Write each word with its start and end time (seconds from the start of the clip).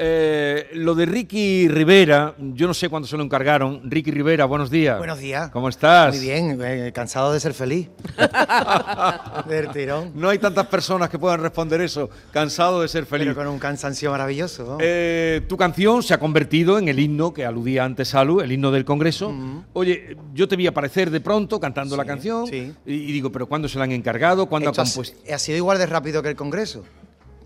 Eh, 0.00 0.68
lo 0.74 0.94
de 0.94 1.06
Ricky 1.06 1.66
Rivera, 1.66 2.34
yo 2.38 2.68
no 2.68 2.74
sé 2.74 2.88
cuándo 2.88 3.08
se 3.08 3.16
lo 3.16 3.24
encargaron. 3.24 3.80
Ricky 3.90 4.12
Rivera, 4.12 4.44
buenos 4.44 4.70
días. 4.70 4.96
Buenos 4.96 5.18
días. 5.18 5.50
¿Cómo 5.50 5.68
estás? 5.68 6.14
Muy 6.14 6.24
bien, 6.24 6.56
eh, 6.62 6.92
cansado 6.94 7.32
de 7.32 7.40
ser 7.40 7.52
feliz. 7.52 7.88
Del 9.48 9.70
tirón. 9.70 10.12
No 10.14 10.28
hay 10.28 10.38
tantas 10.38 10.66
personas 10.68 11.08
que 11.08 11.18
puedan 11.18 11.40
responder 11.40 11.80
eso, 11.80 12.10
cansado 12.30 12.80
de 12.80 12.86
ser 12.86 13.06
feliz. 13.06 13.26
Pero 13.26 13.34
con 13.34 13.48
un 13.48 13.58
cansancio 13.58 14.12
maravilloso. 14.12 14.64
¿no? 14.64 14.78
Eh, 14.80 15.40
tu 15.48 15.56
canción 15.56 16.02
se 16.04 16.14
ha 16.14 16.20
convertido 16.20 16.78
en 16.78 16.88
el 16.88 17.00
himno 17.00 17.34
que 17.34 17.44
aludía 17.44 17.84
antes 17.84 18.08
Salu, 18.08 18.40
el 18.40 18.52
himno 18.52 18.70
del 18.70 18.84
Congreso. 18.84 19.34
Oye, 19.72 20.16
yo 20.32 20.46
te 20.46 20.54
vi 20.54 20.68
aparecer 20.68 21.10
de 21.10 21.20
pronto 21.20 21.58
cantando 21.58 21.96
la 21.96 22.04
canción 22.04 22.46
sí. 22.46 22.72
y, 22.86 22.92
y 22.94 23.12
digo, 23.12 23.32
¿pero 23.32 23.48
cuándo 23.48 23.68
se 23.68 23.78
la 23.78 23.84
han 23.84 23.92
encargado? 23.92 24.46
¿Cuándo 24.46 24.70
Esto 24.70 24.82
ha, 24.82 24.84
compuesto? 24.84 25.18
ha 25.32 25.38
sido 25.38 25.56
igual 25.58 25.78
de 25.78 25.86
rápido 25.86 26.22
que 26.22 26.28
el 26.28 26.36
Congreso. 26.36 26.84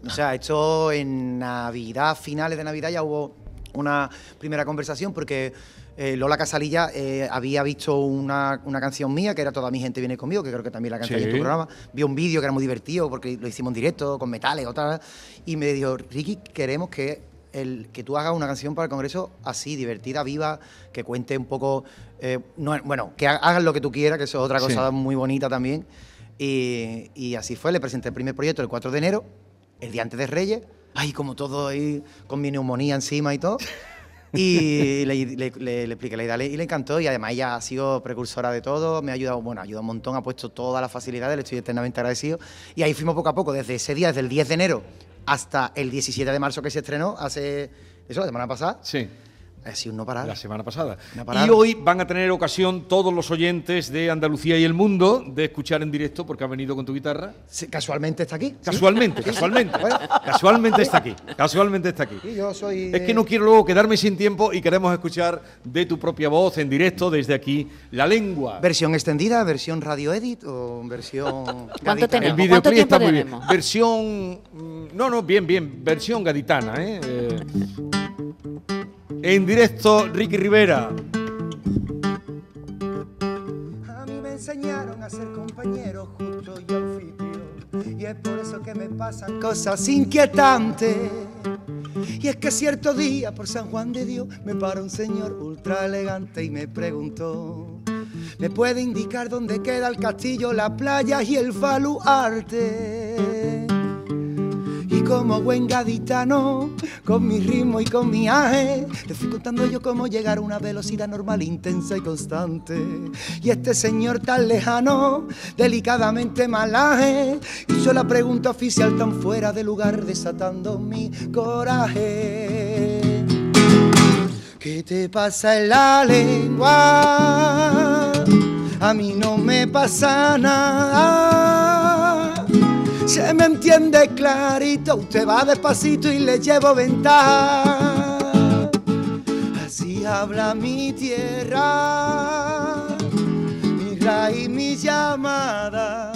O 0.07 0.11
sea, 0.11 0.35
esto 0.35 0.91
en 0.93 1.39
Navidad, 1.39 2.17
finales 2.17 2.59
de 2.59 2.65
Navidad, 2.65 2.91
ya 2.91 3.03
hubo 3.03 3.35
una 3.75 4.11
primera 4.39 4.65
conversación 4.65 5.13
porque 5.13 5.53
eh, 5.97 6.17
Lola 6.17 6.37
Casalilla 6.37 6.91
eh, 6.95 7.29
había 7.31 7.63
visto 7.63 7.99
una, 8.01 8.61
una 8.65 8.81
canción 8.81 9.13
mía 9.15 9.35
que 9.35 9.43
era 9.43 9.53
Toda 9.53 9.71
mi 9.71 9.79
gente 9.79 10.01
viene 10.01 10.17
conmigo, 10.17 10.43
que 10.43 10.51
creo 10.51 10.63
que 10.63 10.71
también 10.71 10.91
la 10.93 10.99
canté 10.99 11.19
Sí. 11.19 11.25
en 11.25 11.31
tu 11.31 11.37
programa. 11.37 11.69
Vio 11.93 12.07
un 12.07 12.15
vídeo 12.15 12.41
que 12.41 12.47
era 12.47 12.53
muy 12.53 12.63
divertido 12.63 13.09
porque 13.09 13.37
lo 13.41 13.47
hicimos 13.47 13.71
en 13.71 13.75
directo, 13.75 14.19
con 14.19 14.29
metales 14.31 14.67
o 14.67 14.75
tal. 14.75 15.01
Y 15.47 15.57
me 15.57 15.73
dijo, 15.73 15.97
Ricky, 15.97 16.37
queremos 16.53 16.89
que, 16.89 17.23
el, 17.53 17.89
que 17.93 18.03
tú 18.03 18.17
hagas 18.17 18.35
una 18.35 18.47
canción 18.47 18.75
para 18.75 18.85
el 18.87 18.91
Congreso 18.91 19.31
así, 19.45 19.77
divertida, 19.77 20.23
viva, 20.23 20.59
que 20.93 21.05
cuente 21.05 21.37
un 21.39 21.45
poco. 21.47 21.85
eh, 22.21 22.39
no, 22.57 22.77
bueno, 22.85 23.13
que 23.17 23.27
ha- 23.29 23.37
hagas 23.37 23.63
lo 23.63 23.73
que 23.73 23.81
tú 23.81 23.93
quieras, 23.93 24.17
que 24.19 24.25
eso 24.25 24.39
es 24.39 24.45
otra 24.45 24.59
Sí. 24.61 24.67
cosa 24.67 24.91
muy 24.91 25.15
bonita 25.15 25.49
también. 25.49 25.87
Y, 26.39 27.11
y 27.15 27.35
así 27.37 27.55
fue, 27.57 27.71
le 27.73 27.81
presenté 27.81 28.09
el 28.09 28.15
primer 28.15 28.35
proyecto 28.35 28.63
el 28.63 28.69
4 28.69 28.91
de 28.91 28.99
enero, 28.99 29.25
el 29.83 29.93
día 29.93 30.03
antes 30.03 30.19
de 30.19 30.27
Reyes, 30.27 30.63
ay, 30.95 31.13
como 31.13 31.35
todo 31.37 31.67
ahí, 31.69 32.03
con 32.27 32.41
mi 32.41 32.51
neumonía 32.51 32.95
encima 32.95 33.35
y 33.35 33.39
todo. 33.39 33.59
Y 34.33 35.05
le, 35.07 35.15
le- 35.27 35.51
le- 35.51 35.87
le 35.87 35.93
expliqué 35.93 36.17
la 36.17 36.25
idea 36.25 36.37
y 36.43 36.57
le 36.57 36.63
encantó 36.65 37.01
y 37.01 37.07
además 37.07 37.33
ella 37.33 37.55
ha 37.57 37.61
sido 37.61 38.03
precursora 38.03 38.51
de 38.51 38.63
todo, 38.63 39.03
me 39.03 39.11
ha 39.11 39.15
ayudado, 39.15 39.43
bueno, 39.43 39.61
ha 39.61 39.65
ayudado 39.65 39.81
un 39.83 39.89
montón, 39.89 40.17
ha 40.17 40.23
puesto 40.23 40.49
todas 40.51 40.81
las 40.81 40.91
facilidades, 40.91 41.37
le 41.37 41.43
estoy 41.43 41.59
eternamente 41.59 42.01
agradecido. 42.01 42.39
Y 42.75 42.83
ahí 42.83 42.95
fuimos 42.95 43.15
poco 43.15 43.29
a 43.29 43.35
poco, 43.35 43.53
desde 43.53 43.75
ese 43.75 43.95
día, 43.95 44.09
desde 44.09 44.21
el 44.21 44.29
10 44.29 44.49
de 44.49 44.55
enero 44.55 44.83
hasta 45.27 45.73
el 45.75 45.91
17 45.91 46.31
de 46.33 46.39
marzo 46.39 46.63
que 46.63 46.71
se 46.71 46.79
estrenó, 46.81 47.15
hace, 47.19 47.71
eso, 48.09 48.21
la 48.21 48.27
semana 48.27 48.47
pasada, 48.49 48.81
Sí. 48.83 49.09
Ha 49.65 49.75
sido 49.75 49.93
un 49.93 49.99
no 49.99 50.07
parar. 50.07 50.27
La 50.27 50.37
semana 50.37 50.63
pasada. 50.65 50.97
Y 51.47 51.51
hoy 51.51 51.75
van 51.75 52.01
a 52.01 52.07
tener 52.07 52.31
ocasión 52.31 52.89
todos 52.89 53.13
los 53.13 53.31
oyentes 53.31 53.91
de 53.93 54.11
Andalucía 54.11 54.59
y 54.59 54.65
el 54.65 54.75
mundo 54.75 55.25
de 55.27 55.45
escuchar 55.45 55.83
en 55.83 55.91
directo 55.91 56.27
porque 56.27 56.45
ha 56.45 56.47
venido 56.47 56.75
con 56.75 56.85
tu 56.85 56.93
guitarra. 56.95 57.33
Sí, 57.47 57.67
Casualmente 57.69 58.23
está 58.25 58.37
aquí. 58.37 58.49
¿sí? 58.49 58.57
Casualmente, 58.65 59.23
casualmente. 59.23 59.79
Bueno. 59.79 59.99
Casualmente 60.25 60.83
está 60.83 60.99
aquí. 60.99 61.15
Casualmente 61.37 61.89
está 61.91 62.03
aquí. 62.05 62.19
Sí, 62.23 62.35
yo 62.35 62.53
soy... 62.55 62.91
Es 62.95 63.03
que 63.03 63.15
no 63.15 63.25
quiero 63.25 63.45
luego 63.45 63.65
quedarme 63.65 63.97
sin 63.97 64.17
tiempo 64.17 64.53
y 64.53 64.61
queremos 64.61 64.93
escuchar 64.93 65.43
de 65.65 65.87
tu 65.87 65.99
propia 65.99 66.29
voz 66.29 66.59
en 66.59 66.69
directo 66.69 67.11
desde 67.11 67.35
aquí 67.35 67.69
la 67.93 68.07
lengua. 68.07 68.59
¿Versión 68.61 68.95
extendida, 68.95 69.43
versión 69.45 69.81
radio 69.81 70.13
edit 70.13 70.45
o 70.45 70.83
versión... 70.87 71.45
¿Cuánto 71.85 72.07
gaditana? 72.09 72.27
El 72.27 72.37
tenemos? 72.37 72.37
videoclip 72.37 72.63
¿Cuánto 72.63 72.81
está 72.83 72.99
muy 72.99 73.13
bien. 73.13 73.29
Versión. 73.49 74.41
mm, 74.53 74.97
No, 74.97 75.09
no, 75.11 75.23
bien, 75.23 75.47
bien. 75.47 75.83
Versión 75.85 76.25
gaditana, 76.25 76.75
¿eh? 76.79 77.01
Eh, 77.05 77.41
En 79.25 79.47
directo, 79.47 80.09
Ricky 80.09 80.37
Rivera. 80.37 80.89
A 83.89 84.05
mí 84.05 84.21
me 84.21 84.33
enseñaron 84.33 85.01
a 85.01 85.09
ser 85.09 85.31
compañero 85.31 86.07
justo 86.19 86.55
y 86.59 86.75
anfitrión. 86.75 88.01
Y 88.01 88.05
es 88.05 88.17
por 88.17 88.41
eso 88.41 88.61
que 88.61 88.75
me 88.75 88.89
pasan 88.89 89.41
cosas 89.41 89.89
inquietantes. 89.89 90.97
Y 92.21 92.27
es 92.27 92.35
que 92.35 92.51
cierto 92.51 92.95
día 92.95 93.33
por 93.33 93.47
San 93.47 93.71
Juan 93.71 93.93
de 93.93 94.05
Dios 94.05 94.27
me 94.45 94.57
para 94.57 94.83
un 94.83 94.91
señor 94.91 95.35
ultra 95.35 95.87
elegante 95.87 96.43
y 96.43 96.51
me 96.51 96.67
preguntó. 96.67 97.81
¿Me 98.41 98.51
puede 98.51 98.83
indicar 98.83 99.29
dónde 99.29 99.63
queda 99.63 99.87
el 99.87 99.99
castillo, 99.99 100.53
la 100.53 100.77
playa 100.77 101.23
y 101.23 101.37
el 101.37 101.53
baluarte? 101.53 103.13
Como 105.13 105.43
buen 105.43 105.69
gaditano, 105.69 106.71
con 107.05 107.27
mi 107.29 107.39
ritmo 107.39 107.83
y 107.83 107.85
con 107.85 108.09
mi 108.09 108.29
aje, 108.29 108.87
le 109.07 109.15
fui 109.15 109.29
contando 109.29 109.67
yo 109.67 109.83
cómo 109.83 110.07
llegar 110.07 110.39
a 110.39 110.41
una 110.41 110.59
velocidad 110.59 111.07
normal, 111.07 111.43
intensa 111.43 111.99
y 111.99 112.01
constante. 112.01 112.75
Y 113.43 113.51
este 113.51 113.75
señor 113.75 114.21
tan 114.21 114.49
lejano, 114.49 115.29
delicadamente 115.55 116.49
malaje, 116.49 117.39
hizo 117.69 117.93
la 117.93 118.05
pregunta 118.05 118.49
oficial 118.49 118.97
tan 118.97 119.21
fuera 119.21 119.53
de 119.53 119.63
lugar, 119.63 120.03
desatando 120.03 120.79
mi 120.79 121.11
coraje. 121.31 123.03
¿Qué 124.59 124.83
te 124.83 125.11
pasa 125.11 125.61
en 125.61 125.69
la 125.69 126.07
lengua? 126.07 126.73
A 128.81 128.95
mí 128.95 129.13
no 129.15 129.37
me 129.37 129.69
pasa 129.69 130.39
nada. 130.39 131.62
Se 133.13 133.35
me 133.35 133.45
entiende 133.45 134.09
clarito, 134.15 134.97
usted 134.97 135.29
va 135.29 135.45
despacito 135.45 136.11
y 136.11 136.19
le 136.21 136.39
llevo 136.39 136.75
ventaja. 136.75 138.71
Así 139.67 140.03
habla 140.07 140.55
mi 140.55 140.95
tierra, 140.95 141.59
mi 143.13 143.97
raíz, 143.97 144.49
mi 144.49 144.77
llamada. 144.77 146.11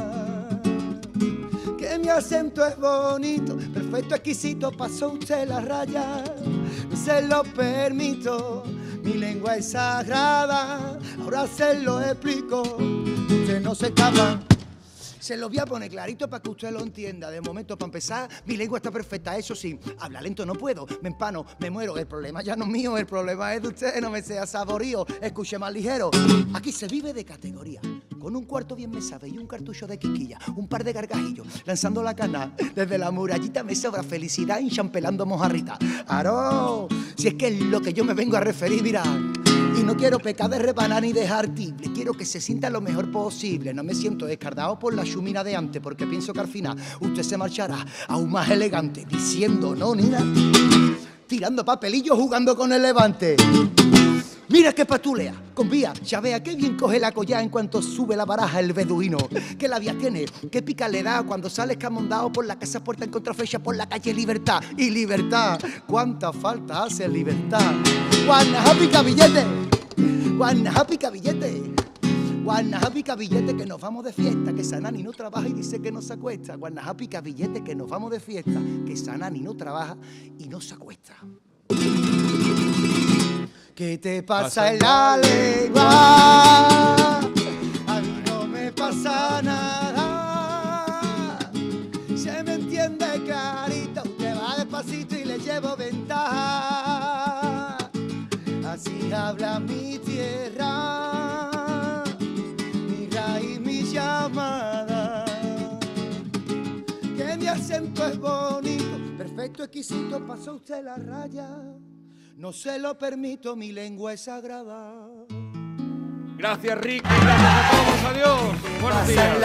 Que 1.77 1.99
mi 1.99 2.09
acento 2.09 2.67
es 2.67 2.79
bonito, 2.79 3.59
perfecto, 3.75 4.15
exquisito, 4.15 4.73
pasó 4.73 5.11
usted 5.11 5.47
la 5.47 5.61
raya, 5.61 6.25
se 6.95 7.21
lo 7.21 7.43
permito. 7.43 8.65
Mi 9.03 9.13
lengua 9.19 9.57
es 9.57 9.73
sagrada, 9.73 10.99
ahora 11.23 11.47
se 11.47 11.79
lo 11.81 12.01
explico. 12.01 12.63
Usted 12.63 13.61
no 13.61 13.75
se 13.75 13.89
escapa. 13.89 14.41
Se 15.27 15.37
lo 15.37 15.49
voy 15.49 15.59
a 15.59 15.67
poner 15.67 15.91
clarito 15.91 16.31
para 16.31 16.41
que 16.41 16.51
usted 16.51 16.71
lo 16.71 16.81
entienda. 16.81 17.33
De 17.33 17.41
momento, 17.41 17.77
para 17.77 17.89
empezar, 17.89 18.31
mi 18.45 18.57
lengua 18.57 18.79
está 18.79 18.93
perfecta. 18.93 19.37
Eso 19.37 19.57
sí, 19.57 19.77
hablar 19.99 20.23
lento 20.23 20.47
no 20.47 20.53
puedo. 20.53 20.87
Me 21.03 21.09
empano, 21.09 21.45
me 21.59 21.69
muero. 21.69 21.99
El 21.99 22.07
problema 22.07 22.45
ya 22.45 22.55
no 22.55 22.65
es 22.65 22.71
mío, 22.71 22.97
el 22.97 23.07
problema 23.07 23.53
es 23.53 23.61
de 23.61 23.67
usted. 23.67 24.01
No 24.01 24.09
me 24.09 24.23
sea 24.23 24.47
saborío, 24.47 25.05
escuche 25.21 25.59
más 25.59 25.73
ligero. 25.73 26.13
Aquí 26.55 26.71
se 26.71 26.87
vive 26.87 27.13
de 27.13 27.25
categoría. 27.25 27.81
Con 28.21 28.37
un 28.37 28.45
cuarto 28.45 28.77
bien 28.77 28.93
me 28.93 29.03
sabe 29.03 29.29
y 29.29 29.37
un 29.37 29.49
cartucho 29.49 29.89
de 29.89 29.99
quiquilla. 29.99 30.39
Un 30.55 30.69
par 30.69 30.85
de 30.85 30.93
gargajillos, 30.93 31.49
lanzando 31.65 32.05
la 32.05 32.15
cana. 32.15 32.55
Desde 32.77 32.97
la 32.97 33.11
murallita 33.11 33.65
me 33.65 33.75
sobra 33.75 34.05
felicidad 34.05 34.61
enchampelando 34.61 35.27
mojarrita. 35.27 35.77
¡Aro! 36.07 36.87
Si 37.17 37.27
es 37.27 37.35
que 37.35 37.49
es 37.49 37.61
lo 37.63 37.81
que 37.81 37.93
yo 37.93 38.05
me 38.05 38.15
vengo 38.15 38.37
a 38.37 38.41
referir, 38.41 38.81
mira. 38.81 39.03
No 39.87 39.97
quiero 39.97 40.19
pecar 40.19 40.51
de 40.51 40.59
rebanar 40.59 41.01
ni 41.01 41.13
dejar 41.13 41.47
tible. 41.55 41.93
Quiero 41.93 42.13
que 42.13 42.25
se 42.25 42.41
sienta 42.41 42.69
lo 42.69 42.81
mejor 42.81 43.13
posible. 43.13 43.73
No 43.73 43.85
me 43.85 43.95
siento 43.95 44.27
descardado 44.27 44.77
por 44.81 44.93
la 44.93 45.05
chumina 45.05 45.45
de 45.45 45.55
antes, 45.55 45.81
porque 45.81 46.09
pienso 46.09 46.33
que 46.33 46.41
al 46.41 46.49
final 46.49 46.77
usted 46.99 47.23
se 47.23 47.37
marchará 47.37 47.87
aún 48.09 48.33
más 48.33 48.51
elegante, 48.51 49.07
diciendo 49.09 49.77
no, 49.77 49.95
Nina. 49.95 50.25
Tirando 51.29 51.65
papelillos, 51.65 52.19
jugando 52.19 52.57
con 52.57 52.73
el 52.73 52.83
levante. 52.83 53.37
Mira 54.49 54.73
qué 54.73 54.87
patulea, 54.87 55.35
con 55.55 55.71
vía, 55.71 55.93
ya 56.05 56.21
vea 56.21 56.43
qué 56.43 56.57
bien 56.57 56.77
coge 56.77 56.99
la 56.99 57.13
collá 57.13 57.41
en 57.41 57.49
cuanto 57.49 57.81
sube 57.81 58.17
la 58.17 58.25
baraja 58.25 58.59
el 58.59 58.73
beduino. 58.73 59.19
Qué 59.59 59.69
labia 59.69 59.97
tiene, 59.97 60.25
qué 60.51 60.63
pica 60.63 60.89
le 60.89 61.03
da 61.05 61.23
cuando 61.23 61.49
sale 61.49 61.75
escamondado 61.75 62.33
por 62.33 62.45
la 62.45 62.59
casa 62.59 62.83
puerta 62.83 63.05
en 63.05 63.11
contrafecha 63.11 63.61
por 63.61 63.77
la 63.77 63.89
calle 63.89 64.15
Libertad. 64.15 64.63
Y 64.77 64.91
libertad, 64.91 65.61
cuánta 65.87 66.33
falta 66.33 66.85
hace 66.85 67.09
libertad. 67.09 67.73
Guanaja 68.25 69.03
billete, 69.03 69.45
guanaja 69.97 70.87
pica 70.87 71.11
billete. 71.11 71.63
Guanaja 72.45 72.91
pica 72.91 73.17
billete 73.17 73.57
que 73.57 73.67
nos 73.67 73.81
vamos 73.81 74.05
de 74.05 74.13
fiesta, 74.13 74.53
que 74.53 74.63
Sanani 74.63 75.03
no 75.03 75.13
trabaja 75.13 75.49
y 75.49 75.53
dice 75.53 75.81
que 75.81 75.91
no 75.91 76.01
se 76.01 76.13
acuesta. 76.13 76.55
Guanaja 76.55 76.97
pica 76.97 77.21
billete 77.21 77.65
que 77.65 77.75
nos 77.75 77.89
vamos 77.89 78.11
de 78.11 78.21
fiesta, 78.21 78.61
que 78.87 78.97
Sanani 78.97 79.41
no 79.41 79.57
trabaja 79.57 79.97
y 80.39 80.49
no 80.49 80.61
se 80.61 80.75
acuesta. 80.75 81.15
¿Qué 83.75 83.99
te 83.99 84.23
pasa 84.23 84.73
en 84.73 84.79
la 84.79 85.19
Así 98.97 99.13
habla 99.13 99.61
mi 99.61 99.99
tierra, 99.99 100.73
mi 102.89 103.09
raíz, 103.09 103.61
mi 103.61 103.83
llamada. 103.83 105.25
Que 107.17 107.37
mi 107.39 107.47
acento 107.47 108.07
es 108.07 108.19
bonito, 108.19 108.99
perfecto, 109.19 109.65
exquisito, 109.65 110.27
pasó 110.27 110.55
usted 110.55 110.83
la 110.83 110.97
raya. 110.97 111.49
No 112.37 112.53
se 112.53 112.79
lo 112.79 112.97
permito, 112.99 113.55
mi 113.55 113.73
lengua 113.73 114.15
es 114.15 114.23
sagrada. 114.23 115.07
Gracias, 116.39 116.79
Ricky. 116.79 117.09
Gracias 117.09 117.41
a 117.41 117.71
todos. 117.71 118.05
Adiós. 118.13 118.41
Buenos 118.81 119.01
Pasa 119.01 119.13
días. 119.13 119.39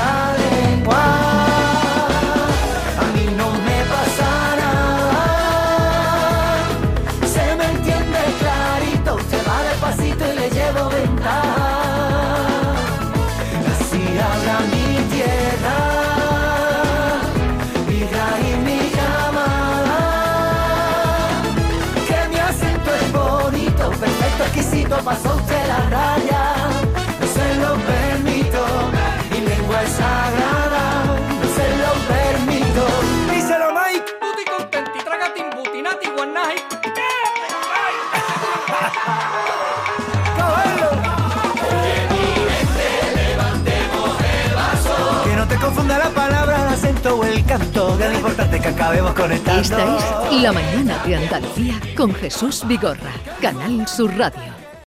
Confunda 45.61 45.97
la 45.97 46.09
palabra, 46.09 46.63
el 46.63 46.73
acento 46.73 47.17
o 47.17 47.23
el 47.23 47.45
canto. 47.45 47.97
Que 47.97 48.09
lo 48.09 48.13
importante 48.15 48.59
que 48.59 48.67
acabemos 48.67 49.13
conectando. 49.13 49.61
Esta 49.61 50.29
es 50.29 50.41
La 50.41 50.51
Mañana 50.51 50.97
de 51.05 51.15
Andalucía 51.15 51.79
con 51.95 52.13
Jesús 52.15 52.65
Vigorra, 52.67 53.11
Canal 53.41 53.87
Sur 53.87 54.11
Radio. 54.17 54.60